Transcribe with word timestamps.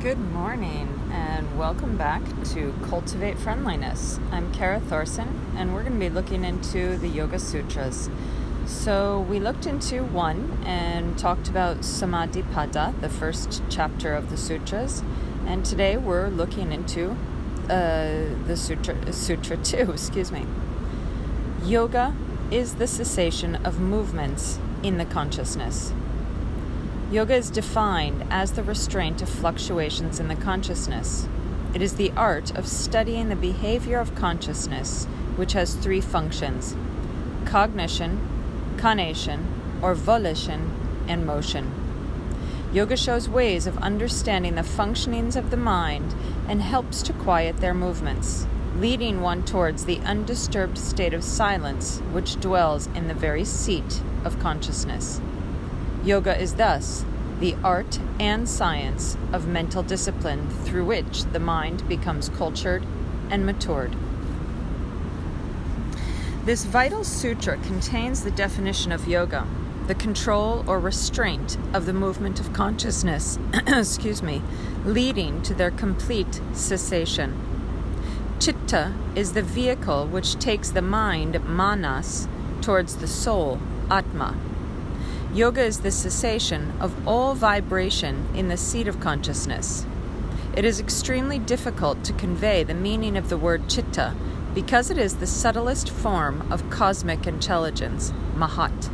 Good 0.00 0.18
morning 0.32 0.98
and 1.12 1.58
welcome 1.58 1.98
back 1.98 2.22
to 2.54 2.74
Cultivate 2.88 3.38
Friendliness. 3.38 4.18
I'm 4.32 4.50
Kara 4.50 4.80
Thorson 4.80 5.52
and 5.54 5.74
we're 5.74 5.82
going 5.82 5.92
to 5.92 5.98
be 6.00 6.08
looking 6.08 6.42
into 6.42 6.96
the 6.96 7.06
Yoga 7.06 7.38
Sutras. 7.38 8.08
So, 8.64 9.20
we 9.28 9.38
looked 9.38 9.66
into 9.66 10.02
one 10.02 10.58
and 10.64 11.18
talked 11.18 11.50
about 11.50 11.80
Samadhipada, 11.80 12.98
the 13.02 13.10
first 13.10 13.62
chapter 13.68 14.14
of 14.14 14.30
the 14.30 14.38
sutras, 14.38 15.02
and 15.44 15.66
today 15.66 15.98
we're 15.98 16.28
looking 16.28 16.72
into 16.72 17.10
uh, 17.64 18.24
the 18.46 18.56
sutra, 18.56 19.12
sutra 19.12 19.58
2, 19.58 19.76
excuse 19.92 20.32
me. 20.32 20.46
Yoga 21.62 22.14
is 22.50 22.76
the 22.76 22.86
cessation 22.86 23.54
of 23.66 23.78
movements 23.78 24.58
in 24.82 24.96
the 24.96 25.04
consciousness. 25.04 25.92
Yoga 27.10 27.34
is 27.34 27.50
defined 27.50 28.24
as 28.30 28.52
the 28.52 28.62
restraint 28.62 29.20
of 29.20 29.28
fluctuations 29.28 30.20
in 30.20 30.28
the 30.28 30.36
consciousness. 30.36 31.28
It 31.74 31.82
is 31.82 31.94
the 31.94 32.12
art 32.12 32.56
of 32.56 32.68
studying 32.68 33.28
the 33.28 33.34
behavior 33.34 33.98
of 33.98 34.14
consciousness, 34.14 35.06
which 35.34 35.54
has 35.54 35.74
three 35.74 36.00
functions 36.00 36.76
cognition, 37.46 38.76
conation, 38.76 39.44
or 39.82 39.96
volition, 39.96 40.70
and 41.08 41.26
motion. 41.26 41.72
Yoga 42.72 42.96
shows 42.96 43.28
ways 43.28 43.66
of 43.66 43.76
understanding 43.78 44.54
the 44.54 44.62
functionings 44.62 45.34
of 45.34 45.50
the 45.50 45.56
mind 45.56 46.14
and 46.46 46.62
helps 46.62 47.02
to 47.02 47.12
quiet 47.12 47.56
their 47.56 47.74
movements, 47.74 48.46
leading 48.76 49.20
one 49.20 49.44
towards 49.44 49.84
the 49.84 49.98
undisturbed 50.04 50.78
state 50.78 51.12
of 51.12 51.24
silence 51.24 51.98
which 52.12 52.38
dwells 52.38 52.86
in 52.94 53.08
the 53.08 53.14
very 53.14 53.44
seat 53.44 54.00
of 54.24 54.38
consciousness. 54.38 55.20
Yoga 56.04 56.40
is 56.40 56.54
thus 56.54 57.04
the 57.40 57.54
art 57.62 57.98
and 58.18 58.48
science 58.48 59.16
of 59.32 59.46
mental 59.46 59.82
discipline 59.82 60.48
through 60.64 60.84
which 60.84 61.24
the 61.24 61.40
mind 61.40 61.86
becomes 61.88 62.28
cultured 62.30 62.84
and 63.30 63.44
matured. 63.44 63.94
This 66.44 66.64
vital 66.64 67.04
sutra 67.04 67.58
contains 67.58 68.24
the 68.24 68.30
definition 68.30 68.92
of 68.92 69.06
yoga, 69.06 69.46
the 69.88 69.94
control 69.94 70.64
or 70.66 70.78
restraint 70.78 71.58
of 71.74 71.84
the 71.84 71.92
movement 71.92 72.40
of 72.40 72.52
consciousness, 72.52 73.38
excuse 73.66 74.22
me, 74.22 74.40
leading 74.84 75.42
to 75.42 75.54
their 75.54 75.70
complete 75.70 76.40
cessation. 76.52 77.38
Chitta 78.38 78.94
is 79.14 79.34
the 79.34 79.42
vehicle 79.42 80.06
which 80.06 80.38
takes 80.38 80.70
the 80.70 80.80
mind, 80.80 81.44
manas, 81.44 82.26
towards 82.62 82.96
the 82.96 83.06
soul, 83.06 83.60
atma. 83.90 84.34
Yoga 85.32 85.62
is 85.62 85.80
the 85.80 85.92
cessation 85.92 86.72
of 86.80 87.06
all 87.06 87.36
vibration 87.36 88.26
in 88.34 88.48
the 88.48 88.56
seat 88.56 88.88
of 88.88 88.98
consciousness. 88.98 89.86
It 90.56 90.64
is 90.64 90.80
extremely 90.80 91.38
difficult 91.38 92.02
to 92.02 92.12
convey 92.12 92.64
the 92.64 92.74
meaning 92.74 93.16
of 93.16 93.28
the 93.28 93.38
word 93.38 93.68
chitta 93.68 94.16
because 94.54 94.90
it 94.90 94.98
is 94.98 95.16
the 95.16 95.28
subtlest 95.28 95.88
form 95.88 96.50
of 96.50 96.68
cosmic 96.68 97.28
intelligence, 97.28 98.12
Mahat. 98.34 98.90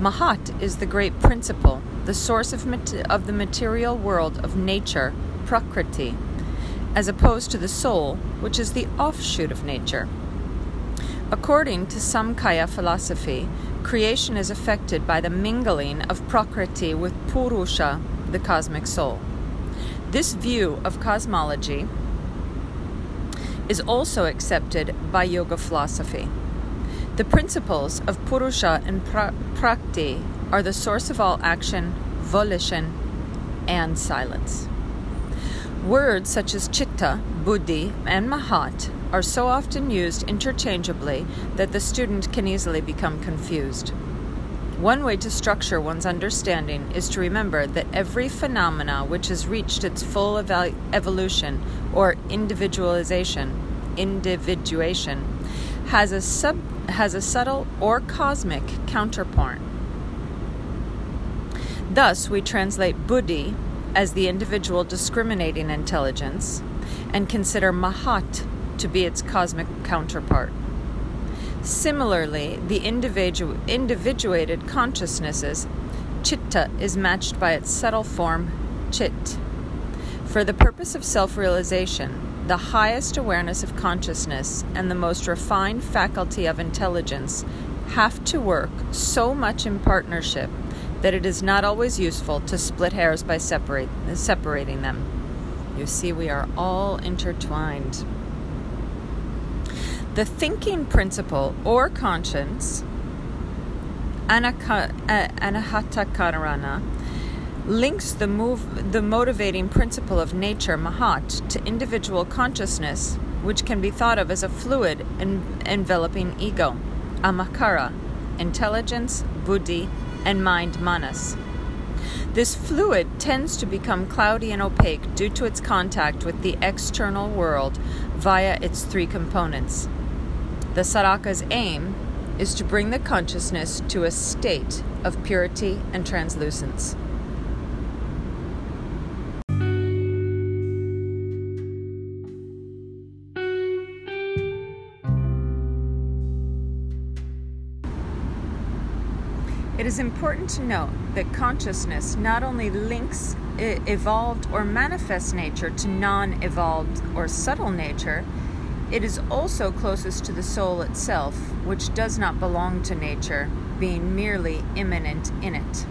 Mahat 0.00 0.60
is 0.60 0.78
the 0.78 0.86
great 0.86 1.20
principle, 1.20 1.82
the 2.04 2.14
source 2.14 2.52
of, 2.52 2.66
of 3.08 3.28
the 3.28 3.32
material 3.32 3.96
world 3.96 4.44
of 4.44 4.56
nature, 4.56 5.14
Prakriti, 5.46 6.16
as 6.96 7.06
opposed 7.06 7.52
to 7.52 7.58
the 7.58 7.68
soul, 7.68 8.16
which 8.40 8.58
is 8.58 8.72
the 8.72 8.88
offshoot 8.98 9.52
of 9.52 9.62
nature. 9.62 10.08
According 11.30 11.86
to 11.88 11.98
Samkhya 11.98 12.68
philosophy, 12.68 13.48
creation 13.82 14.36
is 14.36 14.50
affected 14.50 15.06
by 15.06 15.20
the 15.20 15.30
mingling 15.30 16.02
of 16.02 16.26
Prakriti 16.28 16.94
with 16.94 17.14
Purusha, 17.28 18.00
the 18.30 18.38
cosmic 18.38 18.86
soul. 18.86 19.18
This 20.10 20.34
view 20.34 20.80
of 20.84 21.00
cosmology 21.00 21.88
is 23.68 23.80
also 23.80 24.24
accepted 24.24 24.94
by 25.12 25.24
yoga 25.24 25.56
philosophy. 25.56 26.28
The 27.16 27.24
principles 27.24 28.00
of 28.06 28.24
Purusha 28.26 28.82
and 28.86 29.04
pra- 29.04 29.34
Prakriti 29.54 30.22
are 30.50 30.62
the 30.62 30.72
source 30.72 31.10
of 31.10 31.20
all 31.20 31.38
action, 31.42 31.92
volition, 32.20 32.92
and 33.66 33.98
silence. 33.98 34.68
Words 35.86 36.30
such 36.30 36.54
as 36.54 36.68
chitta, 36.68 37.20
buddhi, 37.44 37.92
and 38.06 38.28
mahat 38.28 38.90
are 39.12 39.22
so 39.22 39.46
often 39.46 39.90
used 39.90 40.28
interchangeably 40.28 41.26
that 41.56 41.72
the 41.72 41.80
student 41.80 42.32
can 42.32 42.46
easily 42.46 42.80
become 42.80 43.22
confused. 43.22 43.90
One 44.78 45.02
way 45.02 45.16
to 45.16 45.30
structure 45.30 45.80
one's 45.80 46.06
understanding 46.06 46.92
is 46.92 47.08
to 47.10 47.20
remember 47.20 47.66
that 47.66 47.86
every 47.92 48.28
phenomena 48.28 49.04
which 49.04 49.26
has 49.28 49.46
reached 49.46 49.82
its 49.82 50.04
full 50.04 50.38
evolution 50.38 51.60
or 51.92 52.14
individualization, 52.30 53.94
individuation, 53.96 55.24
has 55.86 56.12
a 56.12 56.20
sub 56.20 56.56
has 56.90 57.14
a 57.14 57.20
subtle 57.20 57.66
or 57.80 58.00
cosmic 58.00 58.62
counterpart. 58.86 59.58
Thus, 61.90 62.30
we 62.30 62.40
translate 62.40 63.06
buddhi 63.06 63.54
as 63.94 64.12
the 64.12 64.28
individual 64.28 64.84
discriminating 64.84 65.70
intelligence 65.70 66.62
and 67.12 67.28
consider 67.28 67.72
mahat 67.72 68.46
to 68.78 68.88
be 68.88 69.04
its 69.04 69.22
cosmic 69.22 69.66
counterpart. 69.84 70.50
Similarly, 71.62 72.60
the 72.66 72.80
individu- 72.80 73.58
individuated 73.68 74.66
consciousnesses, 74.66 75.66
chitta, 76.22 76.70
is 76.80 76.96
matched 76.96 77.38
by 77.38 77.52
its 77.52 77.70
subtle 77.70 78.04
form, 78.04 78.50
chit. 78.90 79.38
For 80.24 80.44
the 80.44 80.54
purpose 80.54 80.94
of 80.94 81.04
self 81.04 81.36
realization, 81.36 82.46
the 82.46 82.56
highest 82.56 83.16
awareness 83.16 83.62
of 83.62 83.76
consciousness 83.76 84.64
and 84.74 84.90
the 84.90 84.94
most 84.94 85.26
refined 85.26 85.84
faculty 85.84 86.46
of 86.46 86.58
intelligence 86.58 87.44
have 87.88 88.24
to 88.24 88.40
work 88.40 88.70
so 88.90 89.34
much 89.34 89.66
in 89.66 89.78
partnership 89.78 90.48
that 91.02 91.14
it 91.14 91.26
is 91.26 91.42
not 91.42 91.64
always 91.64 92.00
useful 92.00 92.40
to 92.40 92.58
split 92.58 92.92
hairs 92.92 93.22
by 93.22 93.38
separate, 93.38 93.88
separating 94.14 94.82
them. 94.82 95.04
You 95.76 95.86
see, 95.86 96.12
we 96.12 96.28
are 96.28 96.48
all 96.56 96.96
intertwined. 96.96 98.04
The 100.18 100.24
thinking 100.24 100.84
principle 100.84 101.54
or 101.64 101.88
conscience, 101.88 102.82
anahata 104.26 104.92
karana, 106.12 106.82
links 107.68 108.10
the 108.14 108.26
move 108.26 108.90
the 108.90 109.00
motivating 109.00 109.68
principle 109.68 110.18
of 110.18 110.34
nature 110.34 110.76
mahat 110.76 111.48
to 111.50 111.64
individual 111.64 112.24
consciousness 112.24 113.14
which 113.44 113.64
can 113.64 113.80
be 113.80 113.92
thought 113.92 114.18
of 114.18 114.32
as 114.32 114.42
a 114.42 114.48
fluid 114.48 115.06
en- 115.20 115.62
enveloping 115.64 116.34
ego 116.40 116.76
ahamkara 117.18 117.92
intelligence 118.40 119.22
buddhi 119.44 119.88
and 120.24 120.42
mind 120.42 120.80
manas. 120.80 121.36
This 122.32 122.56
fluid 122.56 123.20
tends 123.20 123.56
to 123.58 123.66
become 123.66 124.08
cloudy 124.08 124.50
and 124.50 124.62
opaque 124.62 125.14
due 125.14 125.28
to 125.28 125.44
its 125.44 125.60
contact 125.60 126.24
with 126.24 126.42
the 126.42 126.58
external 126.60 127.28
world 127.28 127.76
via 128.16 128.58
its 128.60 128.82
three 128.82 129.06
components 129.06 129.88
the 130.78 130.84
sadhaka's 130.84 131.42
aim 131.50 131.92
is 132.38 132.54
to 132.54 132.62
bring 132.62 132.90
the 132.90 133.00
consciousness 133.00 133.82
to 133.88 134.04
a 134.04 134.10
state 134.12 134.84
of 135.02 135.20
purity 135.24 135.80
and 135.92 136.06
translucence. 136.06 136.94
It 149.76 149.84
is 149.84 149.98
important 149.98 150.48
to 150.50 150.62
note 150.62 150.90
that 151.16 151.32
consciousness 151.32 152.14
not 152.14 152.44
only 152.44 152.70
links 152.70 153.34
evolved 153.58 154.46
or 154.52 154.64
manifest 154.64 155.34
nature 155.34 155.70
to 155.70 155.88
non 155.88 156.40
evolved 156.44 157.02
or 157.16 157.26
subtle 157.26 157.72
nature, 157.72 158.24
it 158.90 159.04
is 159.04 159.20
also 159.30 159.70
closest 159.70 160.24
to 160.24 160.32
the 160.32 160.42
soul 160.42 160.82
itself, 160.82 161.34
which 161.64 161.92
does 161.94 162.18
not 162.18 162.40
belong 162.40 162.82
to 162.82 162.94
nature, 162.94 163.50
being 163.78 164.16
merely 164.16 164.64
immanent 164.76 165.30
in 165.42 165.54
it. 165.54 165.86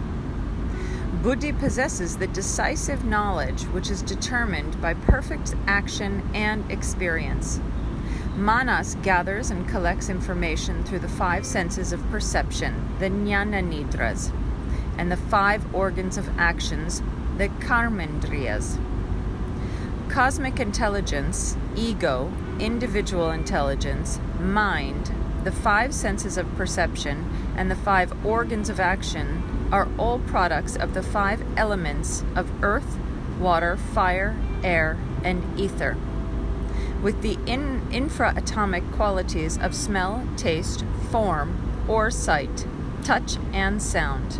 Buddhi 1.22 1.52
possesses 1.52 2.16
the 2.16 2.26
decisive 2.28 3.04
knowledge 3.04 3.62
which 3.64 3.90
is 3.90 4.02
determined 4.02 4.80
by 4.80 4.94
perfect 4.94 5.54
action 5.66 6.28
and 6.34 6.70
experience. 6.70 7.60
Manas 8.36 8.96
gathers 9.02 9.50
and 9.50 9.68
collects 9.68 10.08
information 10.08 10.84
through 10.84 11.00
the 11.00 11.08
five 11.08 11.44
senses 11.44 11.92
of 11.92 12.10
perception, 12.10 12.96
the 13.00 13.10
jnanendriyas, 13.10 14.32
and 14.96 15.10
the 15.10 15.16
five 15.16 15.74
organs 15.74 16.16
of 16.16 16.28
actions, 16.38 17.02
the 17.36 17.48
karmendriyas. 17.48 18.78
Cosmic 20.08 20.60
intelligence, 20.60 21.56
ego, 21.74 22.32
individual 22.60 23.30
intelligence, 23.30 24.20
mind, 24.40 25.12
the 25.44 25.52
five 25.52 25.94
senses 25.94 26.36
of 26.36 26.54
perception, 26.56 27.24
and 27.56 27.70
the 27.70 27.76
five 27.76 28.12
organs 28.24 28.68
of 28.68 28.80
action 28.80 29.68
are 29.72 29.88
all 29.98 30.18
products 30.18 30.76
of 30.76 30.94
the 30.94 31.02
five 31.02 31.42
elements 31.56 32.24
of 32.34 32.50
earth, 32.62 32.98
water, 33.38 33.76
fire, 33.76 34.36
air, 34.62 34.98
and 35.22 35.58
ether, 35.58 35.96
with 37.02 37.22
the 37.22 37.38
in- 37.46 37.82
infraatomic 37.90 38.92
qualities 38.92 39.58
of 39.58 39.74
smell, 39.74 40.26
taste, 40.36 40.84
form, 41.10 41.84
or 41.88 42.10
sight, 42.10 42.66
touch, 43.04 43.36
and 43.52 43.80
sound. 43.80 44.38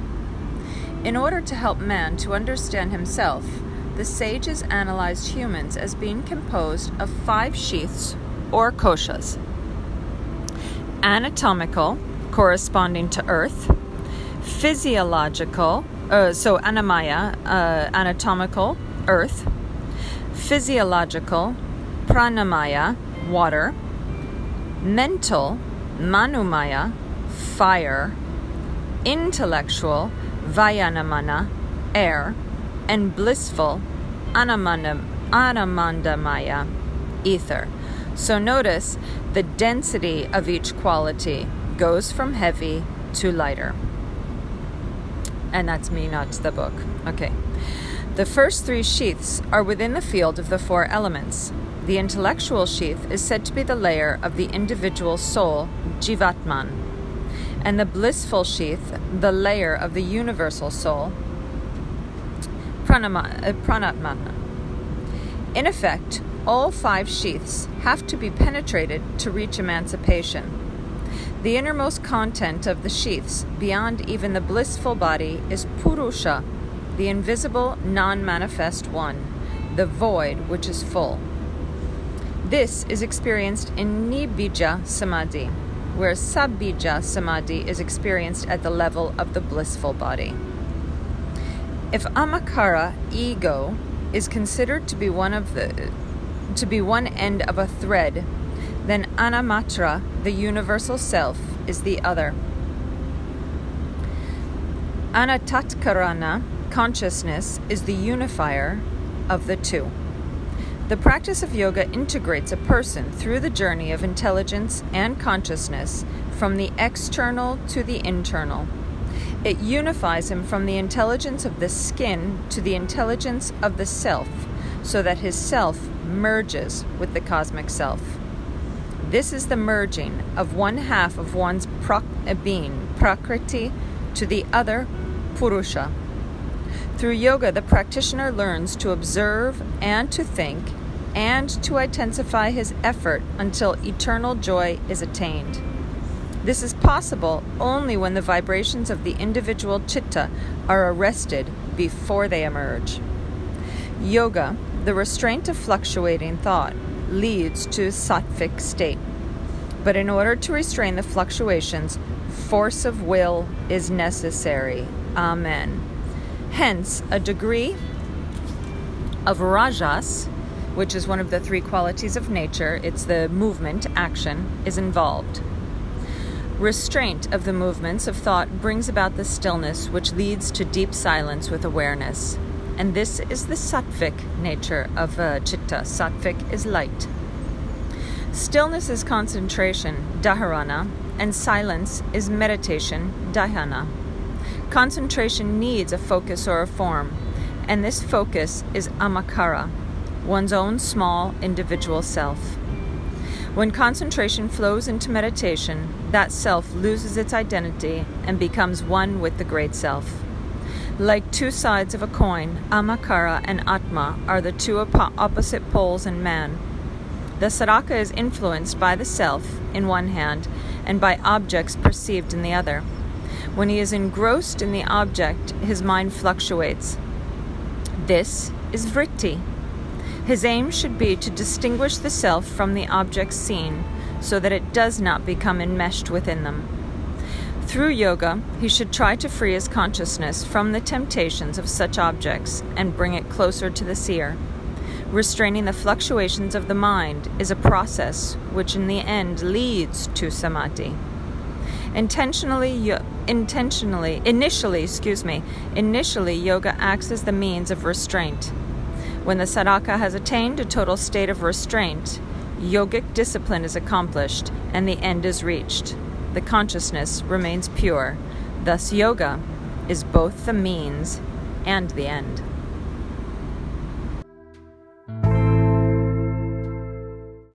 In 1.04 1.16
order 1.16 1.40
to 1.40 1.54
help 1.54 1.78
man 1.78 2.16
to 2.18 2.34
understand 2.34 2.90
himself, 2.90 3.44
the 3.98 4.04
sages 4.04 4.62
analyzed 4.70 5.26
humans 5.26 5.76
as 5.76 5.94
being 5.96 6.22
composed 6.22 6.92
of 7.00 7.10
five 7.26 7.54
sheaths 7.54 8.16
or 8.52 8.70
koshas 8.70 9.36
anatomical, 11.02 11.98
corresponding 12.30 13.08
to 13.08 13.24
earth, 13.26 13.70
physiological, 14.42 15.84
uh, 16.10 16.32
so 16.32 16.58
annamaya, 16.58 17.34
uh, 17.44 17.90
anatomical, 17.92 18.76
earth, 19.06 19.48
physiological, 20.34 21.54
pranamaya, 22.06 22.96
water, 23.28 23.74
mental, 24.82 25.58
manomaya, 25.98 26.92
fire, 27.28 28.12
intellectual, 29.04 30.10
Vayanamana, 30.46 31.48
air, 31.94 32.34
and 32.88 33.14
blissful, 33.14 33.81
Anamandamaya, 34.32 36.67
ether. 37.25 37.69
So 38.14 38.38
notice 38.38 38.99
the 39.32 39.43
density 39.43 40.26
of 40.32 40.49
each 40.49 40.76
quality 40.79 41.46
goes 41.76 42.11
from 42.11 42.35
heavy 42.35 42.82
to 43.14 43.31
lighter. 43.31 43.75
And 45.52 45.69
that's 45.69 45.90
me, 45.90 46.08
not 46.08 46.32
the 46.32 46.50
book. 46.50 46.73
Okay. 47.06 47.32
The 48.17 48.26
first 48.26 48.67
three 48.67 48.82
sheaths 48.82 49.40
are 49.52 49.62
within 49.62 49.93
the 49.93 50.00
field 50.00 50.38
of 50.38 50.49
the 50.49 50.58
four 50.58 50.87
elements. 50.87 51.52
The 51.87 51.99
intellectual 51.99 52.67
sheath 52.67 53.11
is 53.11 53.23
said 53.23 53.44
to 53.44 53.52
be 53.52 53.62
the 53.62 53.76
layer 53.76 54.19
of 54.23 54.37
the 54.37 54.46
individual 54.46 55.17
soul, 55.17 55.69
Jivatman, 56.00 56.70
and 57.64 57.79
the 57.79 57.87
blissful 57.87 58.44
sheath, 58.44 58.99
the 59.20 59.32
layer 59.32 59.75
of 59.75 59.94
the 59.94 60.02
universal 60.02 60.70
soul, 60.70 61.12
pranama, 62.88 64.25
uh. 64.26 64.32
In 65.55 65.67
effect, 65.67 66.23
all 66.46 66.70
five 66.70 67.08
sheaths 67.08 67.67
have 67.82 68.06
to 68.06 68.17
be 68.17 68.31
penetrated 68.31 69.02
to 69.19 69.31
reach 69.31 69.58
emancipation. 69.58 70.44
The 71.43 71.56
innermost 71.56 72.02
content 72.02 72.67
of 72.67 72.82
the 72.82 72.88
sheaths, 72.88 73.44
beyond 73.58 74.08
even 74.08 74.32
the 74.32 74.40
blissful 74.40 74.94
body, 74.94 75.43
is 75.50 75.67
Purusha, 75.82 76.43
the 76.96 77.08
invisible, 77.08 77.76
non 77.85 78.25
manifest 78.25 78.88
one, 78.88 79.23
the 79.76 79.87
void 79.87 80.49
which 80.49 80.67
is 80.67 80.82
full. 80.82 81.19
This 82.44 82.85
is 82.88 83.02
experienced 83.02 83.70
in 83.76 84.11
Nirbija 84.11 84.87
Samadhi 84.87 85.50
where 85.99 86.12
sabija 86.12 87.02
samadhi 87.02 87.69
is 87.69 87.81
experienced 87.81 88.46
at 88.46 88.62
the 88.62 88.70
level 88.70 89.12
of 89.19 89.35
the 89.35 89.40
blissful 89.40 89.93
body. 89.93 90.32
If 91.90 92.05
ahamkara, 92.05 92.93
ego, 93.11 93.75
is 94.12 94.29
considered 94.29 94.87
to 94.88 94.96
be 94.96 95.08
one 95.08 95.32
of 95.32 95.55
the 95.55 95.90
to 96.56 96.67
be 96.67 96.81
one 96.81 97.06
end 97.06 97.43
of 97.43 97.56
a 97.56 97.67
thread, 97.67 98.25
then 98.87 99.05
anamatra, 99.17 100.02
the 100.23 100.31
universal 100.31 100.99
self, 100.99 101.38
is 101.67 101.82
the 101.82 102.00
other. 102.02 102.35
Antahkarana, 105.12 106.43
consciousness, 106.70 107.58
is 107.69 107.82
the 107.82 107.94
unifier 107.94 108.81
of 109.29 109.46
the 109.46 109.56
two. 109.56 109.90
The 110.88 110.96
practice 110.96 111.43
of 111.43 111.55
yoga 111.55 111.90
integrates 111.90 112.52
a 112.52 112.56
person 112.56 113.12
through 113.12 113.40
the 113.40 113.50
journey 113.50 113.93
of 113.93 114.05
intelligence 114.05 114.82
and 114.93 115.19
consciousness 115.19 116.05
from 116.32 116.56
the 116.56 116.70
external 116.79 117.58
to 117.69 117.82
the 117.82 118.06
internal. 118.06 118.67
It 119.44 119.58
unifies 119.61 120.31
him 120.31 120.43
from 120.43 120.67
the 120.67 120.79
intelligence 120.79 121.44
of 121.44 121.61
the 121.61 121.69
skin 121.69 122.40
to 122.50 122.61
the 122.61 122.75
intelligence 122.75 123.52
of 123.62 123.76
the 123.76 123.87
self, 123.87 124.29
so 124.82 125.00
that 125.02 125.19
his 125.19 125.37
self 125.37 125.88
merges 126.05 126.85
with 126.99 127.14
the 127.14 127.20
cosmic 127.20 127.70
self. 127.70 128.00
This 129.11 129.32
is 129.32 129.46
the 129.46 129.56
merging 129.56 130.23
of 130.37 130.55
one 130.55 130.79
half 130.79 131.19
of 131.19 131.35
one's 131.35 131.69
eh, 132.26 132.35
being, 132.35 132.88
Prakriti, 132.96 133.73
to 134.14 134.26
the 134.26 134.44
other, 134.52 134.87
Purusha. 135.37 135.93
Through 136.96 137.12
yoga, 137.12 137.52
the 137.52 137.62
practitioner 137.62 138.32
learns 138.32 138.75
to 138.76 138.90
observe 138.90 139.62
and 139.81 140.11
to 140.11 140.25
think 140.25 140.73
and 141.14 141.49
to 141.62 141.79
intensify 141.79 142.50
his 142.50 142.75
effort 142.82 143.23
until 143.38 143.75
eternal 143.87 144.35
joy 144.35 144.79
is 144.88 145.00
attained. 145.00 145.62
This 146.48 146.62
is 146.62 146.72
possible 146.72 147.42
only 147.60 147.98
when 147.98 148.14
the 148.14 148.22
vibrations 148.22 148.88
of 148.88 149.04
the 149.04 149.12
individual 149.12 149.80
chitta 149.80 150.30
are 150.66 150.90
arrested 150.90 151.50
before 151.76 152.26
they 152.26 152.42
emerge. 152.42 153.00
Yoga, 154.00 154.56
the 154.86 154.94
restraint 154.94 155.50
of 155.50 155.58
fluctuating 155.58 156.38
thought, 156.38 156.74
leads 157.10 157.66
to 157.66 157.88
sattvic 157.88 158.62
state. 158.62 158.96
But 159.84 159.94
in 159.94 160.08
order 160.08 160.36
to 160.36 160.52
restrain 160.54 160.96
the 160.96 161.02
fluctuations, 161.02 161.98
force 162.30 162.86
of 162.86 163.02
will 163.02 163.46
is 163.68 163.90
necessary. 163.90 164.86
Amen. 165.16 165.86
Hence, 166.52 167.02
a 167.10 167.20
degree 167.20 167.76
of 169.26 169.42
rajas, 169.42 170.24
which 170.74 170.94
is 170.94 171.06
one 171.06 171.20
of 171.20 171.28
the 171.28 171.40
three 171.40 171.60
qualities 171.60 172.16
of 172.16 172.30
nature, 172.30 172.80
it's 172.82 173.04
the 173.04 173.28
movement, 173.28 173.86
action, 173.94 174.50
is 174.64 174.78
involved. 174.78 175.42
Restraint 176.58 177.32
of 177.32 177.44
the 177.44 177.52
movements 177.52 178.08
of 178.08 178.16
thought 178.16 178.60
brings 178.60 178.88
about 178.88 179.16
the 179.16 179.25
stillness 179.25 179.88
which 179.88 180.12
leads 180.14 180.50
to 180.50 180.64
deep 180.64 180.93
silence 180.93 181.50
with 181.50 181.64
awareness. 181.64 182.37
And 182.76 182.94
this 182.94 183.20
is 183.31 183.46
the 183.46 183.55
sattvic 183.55 184.25
nature 184.38 184.90
of 184.96 185.20
uh, 185.20 185.38
chitta. 185.38 185.82
Sattvic 185.84 186.52
is 186.52 186.66
light. 186.66 187.06
Stillness 188.32 188.88
is 188.88 189.05
concentration, 189.05 190.19
dharana, 190.20 190.90
and 191.16 191.32
silence 191.32 192.02
is 192.12 192.28
meditation, 192.28 193.31
dhyana. 193.31 193.87
Concentration 194.69 195.61
needs 195.61 195.93
a 195.93 195.99
focus 195.99 196.49
or 196.49 196.61
a 196.61 196.66
form, 196.66 197.14
and 197.69 197.84
this 197.84 198.02
focus 198.02 198.64
is 198.75 198.88
ahamkara, 198.99 199.70
one's 200.25 200.52
own 200.52 200.80
small 200.80 201.37
individual 201.40 202.02
self. 202.02 202.57
When 203.55 203.71
concentration 203.71 204.49
flows 204.49 204.88
into 204.88 205.11
meditation, 205.11 205.88
that 206.12 206.31
self 206.31 206.73
loses 206.75 207.17
its 207.17 207.33
identity 207.33 208.05
and 208.25 208.38
becomes 208.38 208.83
one 208.83 209.21
with 209.21 209.38
the 209.38 209.45
great 209.45 209.75
self. 209.75 210.23
Like 210.99 211.31
two 211.31 211.50
sides 211.50 211.95
of 211.95 212.02
a 212.02 212.07
coin, 212.07 212.59
ahamkara 212.71 213.43
and 213.45 213.62
atma 213.67 214.19
are 214.26 214.40
the 214.40 214.52
two 214.52 214.78
opposite 214.78 215.71
poles 215.71 216.07
in 216.07 216.23
man. 216.23 216.59
The 217.40 217.47
sadhaka 217.47 217.99
is 217.99 218.11
influenced 218.11 218.81
by 218.81 218.97
the 218.97 219.05
self 219.05 219.61
in 219.73 219.87
one 219.87 220.09
hand 220.09 220.49
and 220.85 221.00
by 221.00 221.19
objects 221.23 221.76
perceived 221.76 222.35
in 222.35 222.43
the 222.43 222.52
other. 222.52 222.81
When 223.55 223.69
he 223.69 223.78
is 223.78 223.93
engrossed 223.93 224.61
in 224.61 224.73
the 224.73 224.85
object, 224.85 225.50
his 225.62 225.83
mind 225.83 226.12
fluctuates. 226.12 226.99
This 228.07 228.50
is 228.73 228.87
vritti. 228.87 229.40
His 230.28 230.44
aim 230.44 230.70
should 230.70 230.99
be 230.99 231.16
to 231.16 231.30
distinguish 231.30 231.97
the 231.97 232.11
self 232.11 232.47
from 232.47 232.75
the 232.75 232.87
objects 232.87 233.35
seen 233.35 233.82
so 234.20 234.38
that 234.38 234.52
it 234.52 234.75
does 234.75 235.00
not 235.00 235.25
become 235.25 235.58
enmeshed 235.58 236.11
within 236.11 236.44
them. 236.44 236.68
Through 237.62 237.92
yoga, 237.92 238.42
he 238.61 238.68
should 238.68 238.92
try 238.92 239.16
to 239.16 239.28
free 239.30 239.54
his 239.54 239.68
consciousness 239.68 240.44
from 240.44 240.73
the 240.73 240.82
temptations 240.82 241.56
of 241.56 241.66
such 241.66 241.97
objects 241.97 242.62
and 242.76 242.94
bring 242.94 243.14
it 243.14 243.30
closer 243.30 243.70
to 243.70 243.85
the 243.85 243.94
seer. 243.97 244.37
Restraining 245.11 245.64
the 245.64 245.73
fluctuations 245.73 246.54
of 246.54 246.68
the 246.68 246.75
mind 246.75 247.30
is 247.38 247.50
a 247.50 247.56
process 247.56 248.35
which 248.52 248.76
in 248.76 248.87
the 248.87 249.00
end 249.00 249.40
leads 249.40 250.08
to 250.08 250.30
samadhi. 250.30 250.94
Intentionally, 251.94 252.94
intentionally, 253.26 254.20
initially, 254.26 254.82
excuse 254.82 255.25
me, 255.25 255.42
initially 255.75 256.35
yoga 256.35 256.75
acts 256.78 257.11
as 257.11 257.23
the 257.23 257.32
means 257.32 257.70
of 257.70 257.87
restraint. 257.87 258.52
When 259.28 259.37
the 259.37 259.44
sadhaka 259.44 259.99
has 259.99 260.14
attained 260.14 260.58
a 260.58 260.64
total 260.64 260.97
state 260.97 261.28
of 261.28 261.42
restraint, 261.42 262.18
yogic 262.58 263.12
discipline 263.12 263.62
is 263.62 263.76
accomplished 263.76 264.50
and 264.73 264.88
the 264.88 264.99
end 265.00 265.26
is 265.26 265.44
reached. 265.44 265.94
The 266.32 266.40
consciousness 266.40 267.23
remains 267.25 267.68
pure. 267.68 268.16
Thus, 268.64 268.90
yoga 268.90 269.38
is 269.87 270.02
both 270.02 270.47
the 270.47 270.54
means 270.54 271.20
and 271.66 271.90
the 271.90 272.06
end. 272.06 272.42